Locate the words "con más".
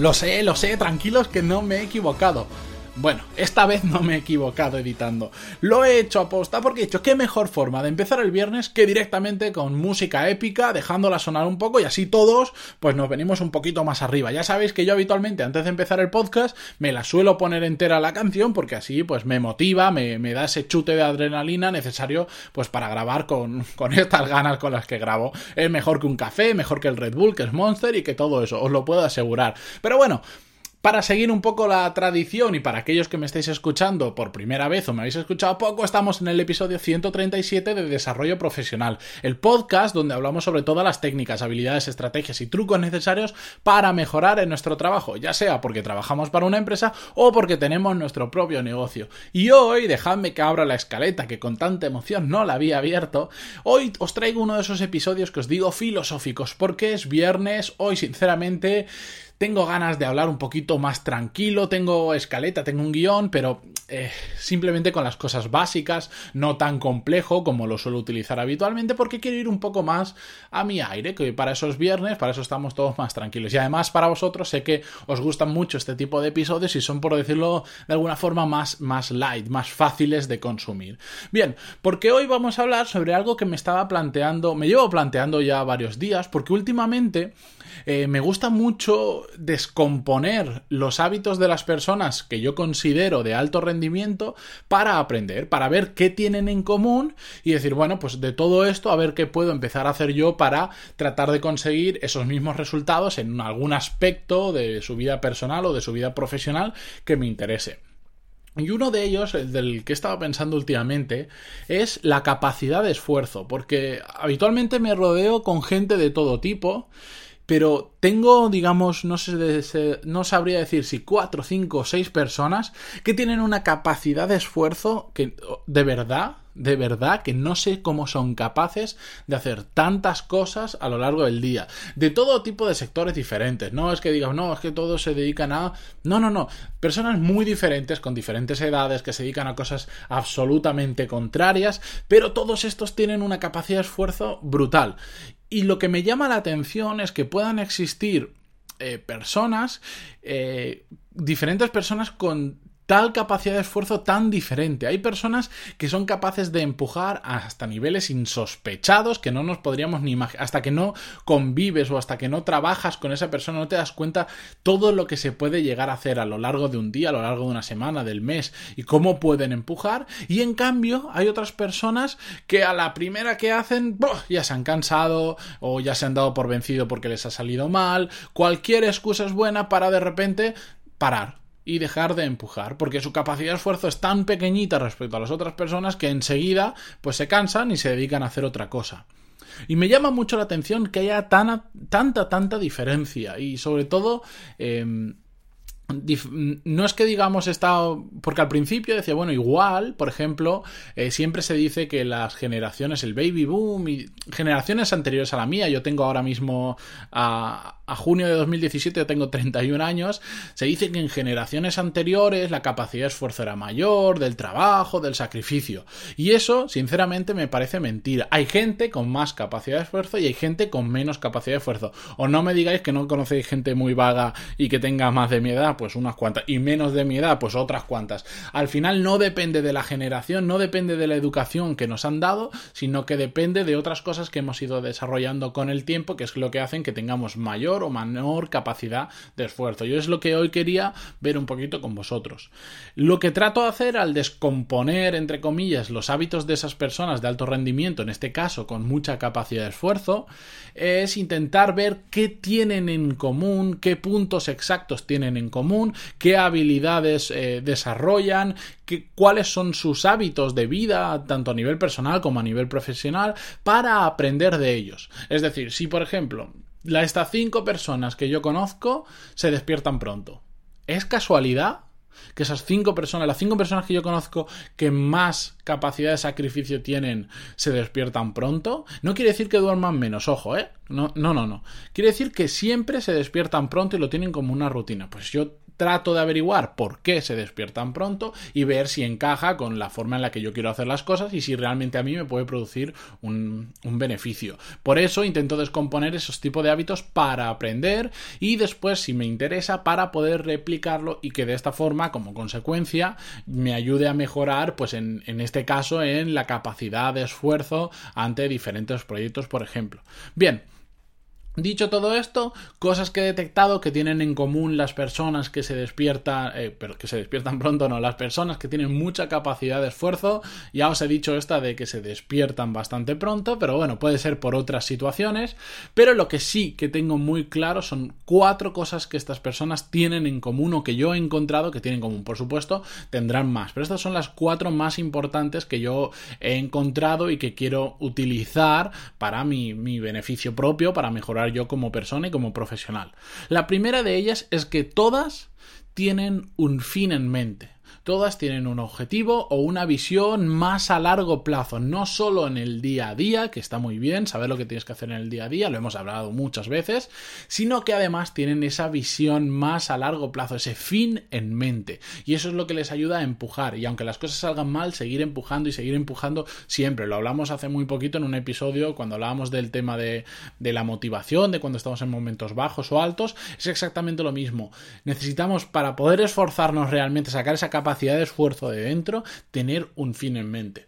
218.90-219.34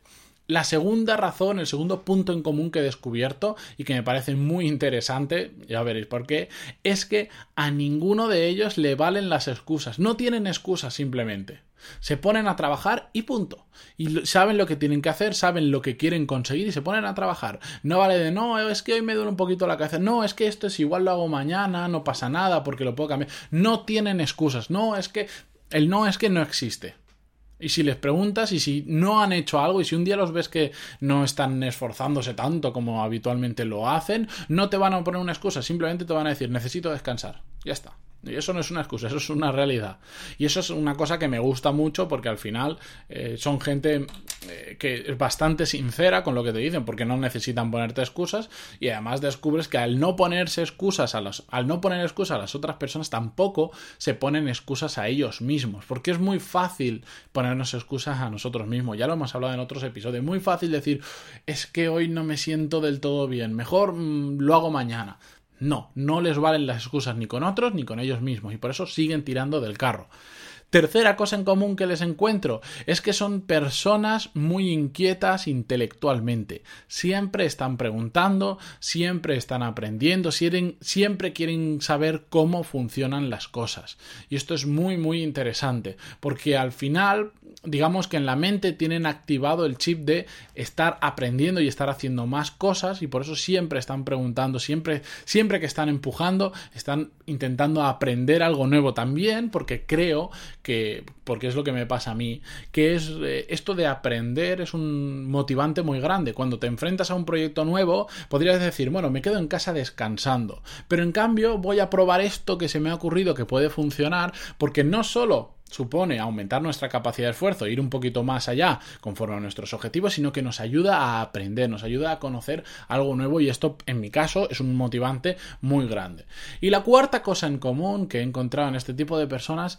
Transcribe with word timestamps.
La 0.48 0.64
segunda 0.64 1.16
razón, 1.16 1.60
el 1.60 1.66
segundo 1.66 2.04
punto 2.04 2.32
en 2.32 2.42
común 2.42 2.70
que 2.70 2.80
he 2.80 2.82
descubierto 2.82 3.56
y 3.78 3.84
que 3.84 3.94
me 3.94 4.02
parece 4.02 4.34
muy 4.34 4.66
interesante, 4.66 5.52
ya 5.68 5.82
veréis 5.82 6.06
por 6.06 6.26
qué, 6.26 6.48
es 6.82 7.06
que 7.06 7.30
a 7.54 7.70
ninguno 7.70 8.28
de 8.28 8.48
ellos 8.48 8.76
le 8.76 8.94
valen 8.94 9.28
las 9.28 9.48
excusas. 9.48 9.98
No 9.98 10.16
tienen 10.16 10.46
excusas 10.46 10.94
simplemente. 10.94 11.60
Se 12.00 12.16
ponen 12.16 12.48
a 12.48 12.56
trabajar 12.56 13.10
y 13.12 13.22
punto. 13.22 13.66
Y 13.96 14.26
saben 14.26 14.58
lo 14.58 14.66
que 14.66 14.76
tienen 14.76 15.00
que 15.00 15.08
hacer, 15.08 15.34
saben 15.34 15.70
lo 15.70 15.80
que 15.80 15.96
quieren 15.96 16.26
conseguir 16.26 16.66
y 16.66 16.72
se 16.72 16.82
ponen 16.82 17.04
a 17.04 17.14
trabajar. 17.14 17.60
No 17.82 17.98
vale 17.98 18.18
de 18.18 18.30
no, 18.30 18.58
es 18.58 18.82
que 18.82 18.94
hoy 18.94 19.02
me 19.02 19.14
duele 19.14 19.30
un 19.30 19.36
poquito 19.36 19.66
la 19.66 19.76
cabeza. 19.76 19.98
No, 19.98 20.24
es 20.24 20.34
que 20.34 20.48
esto 20.48 20.66
es 20.66 20.78
igual 20.80 21.04
lo 21.04 21.12
hago 21.12 21.28
mañana, 21.28 21.88
no 21.88 22.04
pasa 22.04 22.28
nada 22.28 22.62
porque 22.62 22.84
lo 22.84 22.94
puedo 22.94 23.08
cambiar. 23.08 23.30
No 23.50 23.84
tienen 23.84 24.20
excusas. 24.20 24.70
No, 24.70 24.96
es 24.96 25.08
que 25.08 25.28
el 25.72 25.88
no 25.88 26.06
es 26.06 26.18
que 26.18 26.30
no 26.30 26.42
existe. 26.42 26.94
Y 27.58 27.68
si 27.68 27.84
les 27.84 27.96
preguntas 27.96 28.50
y 28.50 28.58
si 28.58 28.84
no 28.88 29.22
han 29.22 29.32
hecho 29.32 29.60
algo 29.60 29.80
y 29.80 29.84
si 29.84 29.94
un 29.94 30.04
día 30.04 30.16
los 30.16 30.32
ves 30.32 30.48
que 30.48 30.72
no 31.00 31.24
están 31.24 31.62
esforzándose 31.62 32.34
tanto 32.34 32.72
como 32.72 33.04
habitualmente 33.04 33.64
lo 33.64 33.88
hacen, 33.88 34.28
no 34.48 34.68
te 34.68 34.76
van 34.76 34.94
a 34.94 35.04
poner 35.04 35.20
una 35.20 35.32
excusa, 35.32 35.62
simplemente 35.62 36.04
te 36.04 36.12
van 36.12 36.26
a 36.26 36.30
decir 36.30 36.50
necesito 36.50 36.90
descansar. 36.90 37.42
Ya 37.64 37.72
está. 37.72 37.96
Y 38.24 38.34
eso 38.36 38.52
no 38.52 38.60
es 38.60 38.70
una 38.70 38.80
excusa, 38.80 39.08
eso 39.08 39.16
es 39.16 39.30
una 39.30 39.50
realidad. 39.50 39.98
Y 40.38 40.44
eso 40.44 40.60
es 40.60 40.70
una 40.70 40.94
cosa 40.94 41.18
que 41.18 41.28
me 41.28 41.40
gusta 41.40 41.72
mucho 41.72 42.06
porque 42.06 42.28
al 42.28 42.38
final 42.38 42.78
eh, 43.08 43.36
son 43.38 43.60
gente 43.60 44.06
eh, 44.48 44.76
que 44.78 45.04
es 45.06 45.18
bastante 45.18 45.66
sincera 45.66 46.22
con 46.22 46.34
lo 46.34 46.44
que 46.44 46.52
te 46.52 46.58
dicen 46.58 46.84
porque 46.84 47.04
no 47.04 47.16
necesitan 47.16 47.70
ponerte 47.70 48.00
excusas 48.00 48.48
y 48.78 48.88
además 48.90 49.20
descubres 49.20 49.66
que 49.66 49.78
al 49.78 49.98
no 49.98 50.14
ponerse 50.14 50.62
excusas 50.62 51.14
a 51.14 51.20
los, 51.20 51.44
al 51.48 51.66
no 51.66 51.80
poner 51.80 52.00
excusas 52.00 52.36
a 52.36 52.38
las 52.38 52.54
otras 52.54 52.76
personas 52.76 53.10
tampoco 53.10 53.72
se 53.98 54.14
ponen 54.14 54.48
excusas 54.48 54.98
a 54.98 55.08
ellos 55.08 55.40
mismos 55.40 55.84
porque 55.86 56.12
es 56.12 56.18
muy 56.18 56.38
fácil 56.38 57.04
ponernos 57.32 57.74
excusas 57.74 58.20
a 58.20 58.30
nosotros 58.30 58.66
mismos. 58.66 58.98
Ya 58.98 59.06
lo 59.06 59.14
hemos 59.14 59.34
hablado 59.34 59.54
en 59.54 59.60
otros 59.60 59.82
episodios. 59.82 60.24
Muy 60.24 60.40
fácil 60.40 60.70
decir 60.70 61.02
es 61.46 61.66
que 61.66 61.88
hoy 61.88 62.08
no 62.08 62.24
me 62.24 62.36
siento 62.36 62.80
del 62.80 63.00
todo 63.00 63.26
bien, 63.26 63.54
mejor 63.54 63.94
mm, 63.94 64.38
lo 64.38 64.54
hago 64.54 64.70
mañana. 64.70 65.18
No, 65.62 65.92
no 65.94 66.20
les 66.20 66.38
valen 66.38 66.66
las 66.66 66.78
excusas 66.78 67.14
ni 67.16 67.26
con 67.26 67.44
otros 67.44 67.72
ni 67.72 67.84
con 67.84 68.00
ellos 68.00 68.20
mismos 68.20 68.52
y 68.52 68.56
por 68.56 68.72
eso 68.72 68.84
siguen 68.84 69.22
tirando 69.22 69.60
del 69.60 69.78
carro. 69.78 70.08
Tercera 70.70 71.14
cosa 71.14 71.36
en 71.36 71.44
común 71.44 71.76
que 71.76 71.86
les 71.86 72.00
encuentro 72.00 72.62
es 72.86 73.00
que 73.00 73.12
son 73.12 73.42
personas 73.42 74.30
muy 74.34 74.70
inquietas 74.70 75.46
intelectualmente. 75.46 76.64
Siempre 76.88 77.44
están 77.44 77.76
preguntando, 77.76 78.58
siempre 78.80 79.36
están 79.36 79.62
aprendiendo, 79.62 80.32
siempre 80.32 81.32
quieren 81.32 81.80
saber 81.80 82.24
cómo 82.28 82.64
funcionan 82.64 83.30
las 83.30 83.46
cosas. 83.46 83.98
Y 84.30 84.34
esto 84.34 84.54
es 84.54 84.66
muy 84.66 84.96
muy 84.96 85.22
interesante 85.22 85.96
porque 86.18 86.56
al 86.56 86.72
final 86.72 87.30
digamos 87.64 88.08
que 88.08 88.16
en 88.16 88.26
la 88.26 88.34
mente 88.34 88.72
tienen 88.72 89.06
activado 89.06 89.66
el 89.66 89.78
chip 89.78 90.00
de 90.00 90.26
estar 90.54 90.98
aprendiendo 91.00 91.60
y 91.60 91.68
estar 91.68 91.88
haciendo 91.88 92.26
más 92.26 92.50
cosas 92.50 93.02
y 93.02 93.06
por 93.06 93.22
eso 93.22 93.36
siempre 93.36 93.78
están 93.78 94.04
preguntando, 94.04 94.58
siempre, 94.58 95.02
siempre 95.24 95.60
que 95.60 95.66
están 95.66 95.88
empujando, 95.88 96.52
están 96.74 97.10
intentando 97.26 97.84
aprender 97.84 98.42
algo 98.42 98.66
nuevo 98.66 98.94
también, 98.94 99.48
porque 99.50 99.86
creo 99.86 100.30
que, 100.62 101.04
porque 101.22 101.46
es 101.46 101.54
lo 101.54 101.62
que 101.62 101.72
me 101.72 101.86
pasa 101.86 102.10
a 102.10 102.14
mí, 102.14 102.42
que 102.72 102.94
es 102.94 103.10
eh, 103.22 103.46
esto 103.48 103.74
de 103.74 103.86
aprender 103.86 104.60
es 104.60 104.74
un 104.74 105.30
motivante 105.30 105.82
muy 105.82 106.00
grande. 106.00 106.34
Cuando 106.34 106.58
te 106.58 106.66
enfrentas 106.66 107.10
a 107.10 107.14
un 107.14 107.24
proyecto 107.24 107.64
nuevo, 107.64 108.08
podrías 108.28 108.60
decir, 108.60 108.90
bueno, 108.90 109.10
me 109.10 109.22
quedo 109.22 109.38
en 109.38 109.46
casa 109.46 109.72
descansando, 109.72 110.62
pero 110.88 111.04
en 111.04 111.12
cambio 111.12 111.58
voy 111.58 111.78
a 111.78 111.90
probar 111.90 112.22
esto 112.22 112.58
que 112.58 112.68
se 112.68 112.80
me 112.80 112.90
ha 112.90 112.94
ocurrido 112.94 113.34
que 113.34 113.44
puede 113.44 113.70
funcionar, 113.70 114.32
porque 114.58 114.82
no 114.82 115.04
solo 115.04 115.54
supone 115.72 116.20
aumentar 116.20 116.62
nuestra 116.62 116.88
capacidad 116.88 117.28
de 117.28 117.32
esfuerzo, 117.32 117.66
ir 117.66 117.80
un 117.80 117.90
poquito 117.90 118.22
más 118.22 118.48
allá 118.48 118.78
conforme 119.00 119.36
a 119.36 119.40
nuestros 119.40 119.72
objetivos, 119.72 120.14
sino 120.14 120.32
que 120.32 120.42
nos 120.42 120.60
ayuda 120.60 120.98
a 120.98 121.22
aprender, 121.22 121.68
nos 121.68 121.82
ayuda 121.82 122.12
a 122.12 122.18
conocer 122.18 122.62
algo 122.88 123.16
nuevo 123.16 123.40
y 123.40 123.48
esto 123.48 123.76
en 123.86 124.00
mi 124.00 124.10
caso 124.10 124.48
es 124.50 124.60
un 124.60 124.76
motivante 124.76 125.36
muy 125.60 125.88
grande. 125.88 126.26
Y 126.60 126.70
la 126.70 126.82
cuarta 126.82 127.22
cosa 127.22 127.46
en 127.46 127.58
común 127.58 128.06
que 128.06 128.18
he 128.18 128.22
encontrado 128.22 128.68
en 128.68 128.74
este 128.76 128.94
tipo 128.94 129.18
de 129.18 129.26
personas 129.26 129.78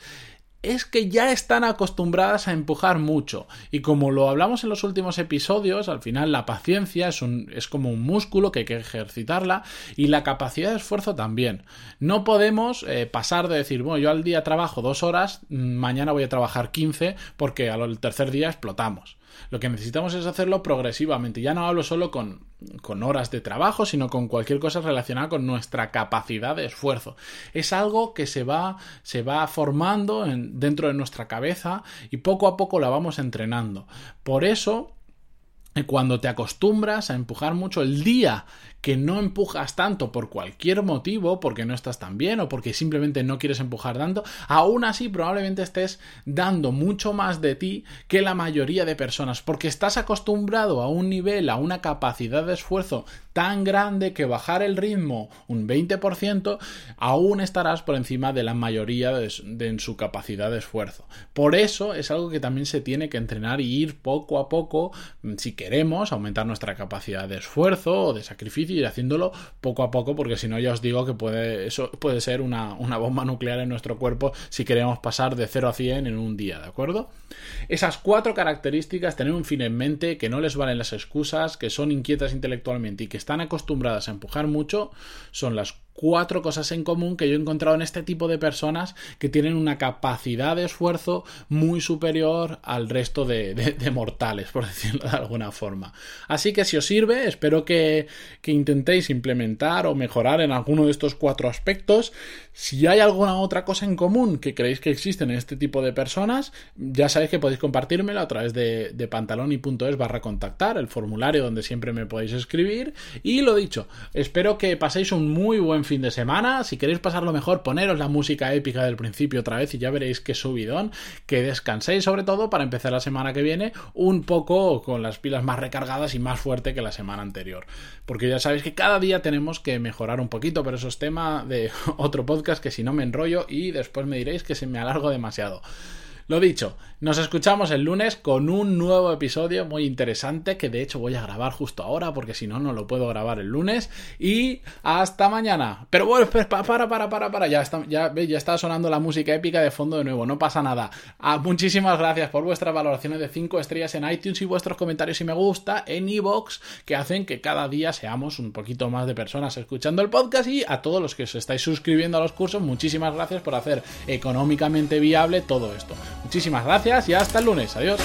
es 0.64 0.86
que 0.86 1.10
ya 1.10 1.32
están 1.32 1.64
acostumbradas 1.64 2.48
a 2.48 2.54
empujar 2.54 2.98
mucho. 2.98 3.48
Y 3.70 3.82
como 3.82 4.12
lo 4.12 4.30
hablamos 4.30 4.64
en 4.64 4.70
los 4.70 4.84
últimos 4.84 5.20
episodios, 5.20 5.90
al 5.90 6.02
final 6.02 6.32
la 6.32 6.46
paciencia 6.46 7.10
es, 7.10 7.68
como 7.68 7.92
un 7.92 8.02
músculo 8.02 8.52
que 8.52 8.60
hay 8.60 8.66
que 8.66 8.78
ejercitarla 8.78 9.64
y 9.96 10.08
la 10.08 10.24
capacidad 10.24 10.72
de 10.72 10.78
esfuerzo 10.78 11.16
también. 11.16 11.64
No 12.00 12.24
podemos 12.24 12.86
eh, 12.88 13.06
pasar 13.06 13.50
de 13.50 13.58
decir, 13.58 13.84
bueno, 13.84 14.00
yo 14.00 14.10
al 14.10 14.24
día 14.24 14.44
trabajo 14.44 14.82
dos 14.82 15.04
horas, 15.04 15.42
mm, 15.50 15.74
mañana 15.76 16.14
voy 16.14 16.24
a 16.24 16.30
trabajar 16.30 16.72
15 16.72 17.18
porque 17.36 17.70
al 17.70 18.00
tercer 18.00 18.32
día 18.32 18.48
explotamos. 18.48 19.18
Lo 19.50 19.60
que 19.60 19.70
necesitamos 19.70 20.14
es 20.14 20.26
hacerlo 20.26 20.64
progresivamente. 20.64 21.42
Ya 21.42 21.54
no 21.54 21.66
hablo 21.66 21.84
solo 21.84 22.12
con, 22.12 22.42
con, 22.82 23.04
horas 23.04 23.32
de 23.32 23.42
trabajo, 23.42 23.86
sino 23.86 24.10
con 24.10 24.28
cualquier 24.28 24.60
cosa 24.60 24.82
relacionada 24.82 25.30
con 25.30 25.46
nuestra 25.46 25.92
capacidad 25.92 26.56
de 26.56 26.66
esfuerzo. 26.66 27.16
Es 27.54 27.74
algo 27.74 28.14
que 28.14 28.28
se 28.28 28.44
va, 28.44 28.78
se 29.04 29.22
va 29.22 29.46
formando 29.48 30.26
dentro 30.26 30.88
de 30.88 30.94
nuestra 30.94 31.28
cabeza 31.28 31.84
y 32.10 32.18
poco 32.18 32.48
a 32.48 32.58
poco 32.58 32.80
la 32.80 32.90
vamos 32.90 33.20
entrenando. 33.20 33.88
Por 34.24 34.44
eso 34.44 34.92
cuando 35.88 36.20
te 36.20 36.28
acostumbras 36.28 37.10
a 37.10 37.16
empujar 37.16 37.56
mucho 37.56 37.82
el 37.82 38.04
día 38.04 38.46
que 38.82 38.98
no 38.98 39.18
empujas 39.20 39.76
tanto 39.76 40.12
por 40.12 40.30
cualquier 40.30 40.84
motivo, 40.84 41.40
porque 41.40 41.66
no 41.66 41.74
estás 41.74 42.00
tan 42.00 42.18
bien 42.18 42.42
o 42.42 42.50
porque 42.50 42.74
simplemente 42.74 43.24
no 43.24 43.40
quieres 43.40 43.62
empujar 43.62 43.98
tanto, 43.98 44.24
aún 44.48 44.84
así 44.84 45.08
probablemente 45.10 45.64
estés 45.64 46.00
dando 46.26 46.72
mucho 46.74 47.14
más 47.14 47.42
de 47.42 47.56
ti 47.56 47.86
que 48.08 48.22
la 48.22 48.36
mayoría 48.36 48.84
de 48.84 48.98
personas, 48.98 49.42
porque 49.42 49.70
estás 49.70 49.98
acostumbrado 49.98 50.82
a 50.82 50.90
un 50.90 51.10
nivel, 51.10 51.50
a 51.50 51.56
una 51.56 51.82
capacidad 51.82 52.46
de 52.46 52.54
esfuerzo 52.54 53.06
tan 53.34 53.64
grande 53.64 54.14
que 54.14 54.26
bajar 54.26 54.62
el 54.62 54.78
ritmo 54.78 55.30
un 55.48 55.68
20% 55.68 56.60
aún 56.98 57.42
estarás 57.42 57.82
por 57.82 57.96
encima 57.96 58.32
de 58.32 58.44
la 58.44 58.54
mayoría 58.54 59.12
de, 59.12 59.30
en 59.60 59.80
su 59.80 59.98
capacidad 59.98 60.52
de 60.52 60.60
esfuerzo. 60.60 61.06
Por 61.34 61.56
eso 61.56 61.94
es 61.94 62.12
algo 62.12 62.30
que 62.30 62.40
también 62.40 62.66
se 62.66 62.82
tiene 62.82 63.10
que 63.10 63.18
entrenar 63.18 63.60
y 63.60 63.66
ir 63.66 63.98
poco 64.00 64.40
a 64.40 64.50
poco 64.50 64.92
mm, 65.24 65.34
si 65.38 65.54
queremos 65.54 66.12
aumentar 66.12 66.46
nuestra 66.46 66.76
capacidad 66.76 67.28
de 67.28 67.38
esfuerzo 67.38 68.02
o 68.02 68.14
de 68.14 68.24
sacrificio 68.24 68.76
y 68.76 68.84
haciéndolo 68.84 69.32
poco 69.62 69.84
a 69.84 69.92
poco 69.92 70.16
porque 70.16 70.38
si 70.38 70.48
no 70.48 70.60
ya 70.60 70.72
os 70.72 70.82
digo 70.82 71.06
que 71.06 71.14
puede, 71.14 71.68
eso 71.68 71.92
puede 71.92 72.22
ser 72.22 72.42
una, 72.42 72.76
bomba 72.76 73.26
nuclear 73.26 73.60
en 73.60 73.70
nuestro 73.70 73.98
cuerpo 73.98 74.34
si 74.50 74.64
queremos 74.64 75.00
pasar 75.00 75.36
de 75.36 75.48
0 75.48 75.70
a 75.70 75.74
100 75.74 76.08
en 76.08 76.18
un 76.18 76.38
día, 76.38 76.60
¿de 76.60 76.68
acuerdo? 76.68 77.10
Esas 77.68 77.98
cuatro 77.98 78.34
características, 78.34 79.16
tener 79.16 79.34
un 79.34 79.46
fin 79.46 79.62
en 79.62 79.76
mente, 79.76 80.18
que 80.18 80.30
no 80.30 80.40
les 80.40 80.56
valen 80.56 80.78
las 80.78 80.94
excusas, 80.94 81.58
que 81.58 81.70
son 81.70 81.92
inquietas 81.92 82.34
intelectualmente 82.34 83.06
y 83.06 83.08
que 83.08 83.18
están 83.24 83.40
acostumbradas 83.40 84.10
a 84.10 84.12
empujar 84.12 84.48
mucho, 84.48 84.92
son 85.32 85.56
las 85.56 85.76
cuatro 85.94 86.42
cosas 86.42 86.72
en 86.72 86.84
común 86.84 87.18
que 87.18 87.28
yo 87.28 87.36
he 87.36 87.40
encontrado 87.40 87.76
en 87.76 87.82
este 87.82 88.04
tipo 88.04 88.28
de 88.28 88.38
personas 88.38 88.96
que 89.20 89.30
tienen 89.30 89.56
una 89.56 89.78
capacidad 89.78 90.56
de 90.56 90.66
esfuerzo 90.66 91.24
muy 91.50 91.82
superior 91.82 92.60
al 92.64 92.90
resto 92.90 93.26
de, 93.26 93.76
mortales, 93.94 94.50
por 94.52 94.66
decirlo 94.68 95.10
de 95.10 95.18
alguna 95.18 95.52
forma. 95.52 95.94
Así 96.28 96.54
que 96.54 96.66
si 96.66 96.78
os 96.78 96.86
sirve, 96.86 97.28
espero 97.28 97.66
que, 97.66 98.08
intentéis 98.46 99.10
implementar 99.10 99.88
o 99.88 99.96
mejorar 99.96 100.42
en 100.42 100.52
alguno 100.52 100.86
de 100.86 100.92
estos 100.92 101.16
cuatro 101.16 101.50
aspectos. 101.50 102.14
Si 102.52 102.86
hay 102.88 103.00
alguna 103.00 103.36
otra 103.36 103.66
cosa 103.66 103.86
en 103.86 103.96
común 103.96 104.38
que 104.38 104.54
creéis 104.54 104.80
que 104.80 104.92
existen 104.92 105.32
en 105.32 105.38
este 105.38 105.56
tipo 105.56 105.82
de 105.82 105.94
personas, 105.94 106.54
ya 106.76 107.10
sabéis 107.10 107.32
que 107.32 107.40
podéis 107.40 107.60
compartírmelo 107.60 108.20
a 108.20 108.28
través 108.28 108.54
de, 108.54 108.92
de 108.94 109.08
pantaloni.es 109.08 109.98
barra 109.98 110.22
contactar, 110.22 110.78
el 110.78 110.88
formulario 110.88 111.44
donde 111.44 111.64
siempre 111.64 111.94
me 111.94 112.06
podéis 112.06 112.34
escribir. 112.34 112.94
Y 113.24 113.42
lo 113.42 113.56
dicho, 113.56 113.88
espero 114.14 114.58
que 114.58 114.78
paséis 114.78 115.12
un 115.12 115.32
muy 115.32 115.60
buen 115.60 115.83
fin 115.86 116.02
de 116.02 116.12
semana. 116.12 116.64
Si 116.64 116.78
queréis 116.78 117.00
pasarlo 117.00 117.34
mejor, 117.34 117.64
poneros 117.64 117.98
la 117.98 118.08
música 118.08 118.54
épica 118.54 118.84
del 118.84 118.96
principio 118.96 119.42
otra 119.42 119.58
vez 119.58 119.74
y 119.74 119.78
ya 119.78 119.92
veréis 119.92 120.20
que 120.20 120.34
subidón. 120.34 120.92
Que 121.26 121.42
descanséis 121.42 122.04
sobre 122.04 122.24
todo 122.24 122.50
para 122.50 122.64
empezar 122.64 122.92
la 122.92 123.00
semana 123.00 123.34
que 123.34 123.42
viene 123.42 123.74
un 123.94 124.24
poco 124.24 124.82
con 124.82 125.02
las 125.02 125.20
pilas 125.20 125.44
más 125.44 125.60
recargadas 125.60 126.16
y 126.16 126.20
más 126.20 126.40
fuerte 126.40 126.74
que 126.74 126.82
la 126.82 126.92
semana 126.92 127.22
anterior. 127.22 127.66
Porque 128.06 128.30
ya 128.30 128.40
sabéis 128.40 128.64
que 128.64 128.74
cada 128.74 129.00
día 129.00 129.22
tenemos 129.22 129.60
que 129.60 129.80
mejorar 129.80 130.20
un 130.20 130.30
poquito, 130.30 130.64
pero 130.64 130.78
eso 130.78 130.88
es 130.88 131.00
tema 131.00 131.46
de 131.48 131.72
otro 131.98 132.26
podcast 132.26 132.62
que 132.62 132.72
si 132.72 132.84
no 132.84 132.94
me 132.94 133.04
enrollo 133.04 133.46
y 133.48 133.72
después 133.72 134.06
me 134.06 134.18
diréis 134.18 134.44
que 134.44 134.56
se 134.56 134.68
me 134.68 134.80
alargo 134.80 135.10
demasiado. 135.10 135.62
Lo 136.28 136.40
dicho, 136.40 136.78
nos 137.04 137.18
escuchamos 137.18 137.70
el 137.72 137.84
lunes 137.84 138.16
con 138.16 138.50
un 138.50 138.78
nuevo 138.78 139.12
episodio 139.12 139.66
muy 139.66 139.84
interesante 139.84 140.56
que 140.56 140.70
de 140.70 140.82
hecho 140.82 141.00
voy 141.00 141.16
a 141.16 141.22
grabar 141.22 141.52
justo 141.52 141.84
ahora 141.84 142.14
porque 142.14 142.34
si 142.34 142.48
no, 142.48 142.60
no 142.60 142.72
lo 142.72 142.88
puedo 142.88 143.10
grabar 143.10 143.40
el 143.40 143.48
lunes. 143.48 143.90
Y 144.20 144.62
hasta 144.84 145.28
mañana. 145.28 145.86
Pero 145.90 146.06
bueno, 146.06 146.28
para, 146.30 146.88
para, 146.88 147.10
para, 147.10 147.30
para, 147.30 147.48
ya 147.48 147.62
está, 147.62 147.84
ya, 147.90 148.14
ya 148.16 148.38
está 148.38 148.58
sonando 148.58 148.90
la 148.90 149.00
música 149.00 149.34
épica 149.34 149.62
de 149.62 149.70
fondo 149.70 149.98
de 149.98 150.06
nuevo, 150.06 150.26
no 150.26 150.40
pasa 150.40 150.64
nada. 150.64 150.92
Ah, 151.20 151.40
muchísimas 151.40 152.00
gracias 152.00 152.30
por 152.30 152.46
vuestras 152.46 152.74
valoraciones 152.74 153.20
de 153.20 153.28
5 153.28 153.60
estrellas 153.60 153.94
en 153.96 154.10
iTunes 154.10 154.42
y 154.42 154.46
vuestros 154.46 154.78
comentarios 154.78 155.20
y 155.20 155.26
me 155.26 155.34
gusta 155.34 155.84
en 155.86 156.08
iVoox 156.08 156.62
que 156.86 156.96
hacen 156.96 157.26
que 157.26 157.42
cada 157.42 157.68
día 157.68 157.92
seamos 157.92 158.40
un 158.40 158.54
poquito 158.54 158.90
más 158.90 159.08
de 159.08 159.14
personas 159.14 159.58
escuchando 159.58 160.02
el 160.02 160.10
podcast 160.10 160.48
y 160.48 160.64
a 160.66 160.82
todos 160.82 161.02
los 161.02 161.16
que 161.16 161.24
os 161.24 161.36
estáis 161.36 161.62
suscribiendo 161.62 162.18
a 162.18 162.22
los 162.22 162.32
cursos, 162.32 162.62
muchísimas 162.62 163.14
gracias 163.14 163.42
por 163.42 163.56
hacer 163.56 163.84
económicamente 164.08 165.02
viable 165.02 165.42
todo 165.42 165.76
esto. 165.76 165.96
Muchísimas 166.24 166.66
gracias 166.66 167.10
y 167.10 167.14
hasta 167.14 167.40
el 167.40 167.46
lunes. 167.46 167.76
Adiós. 167.76 168.00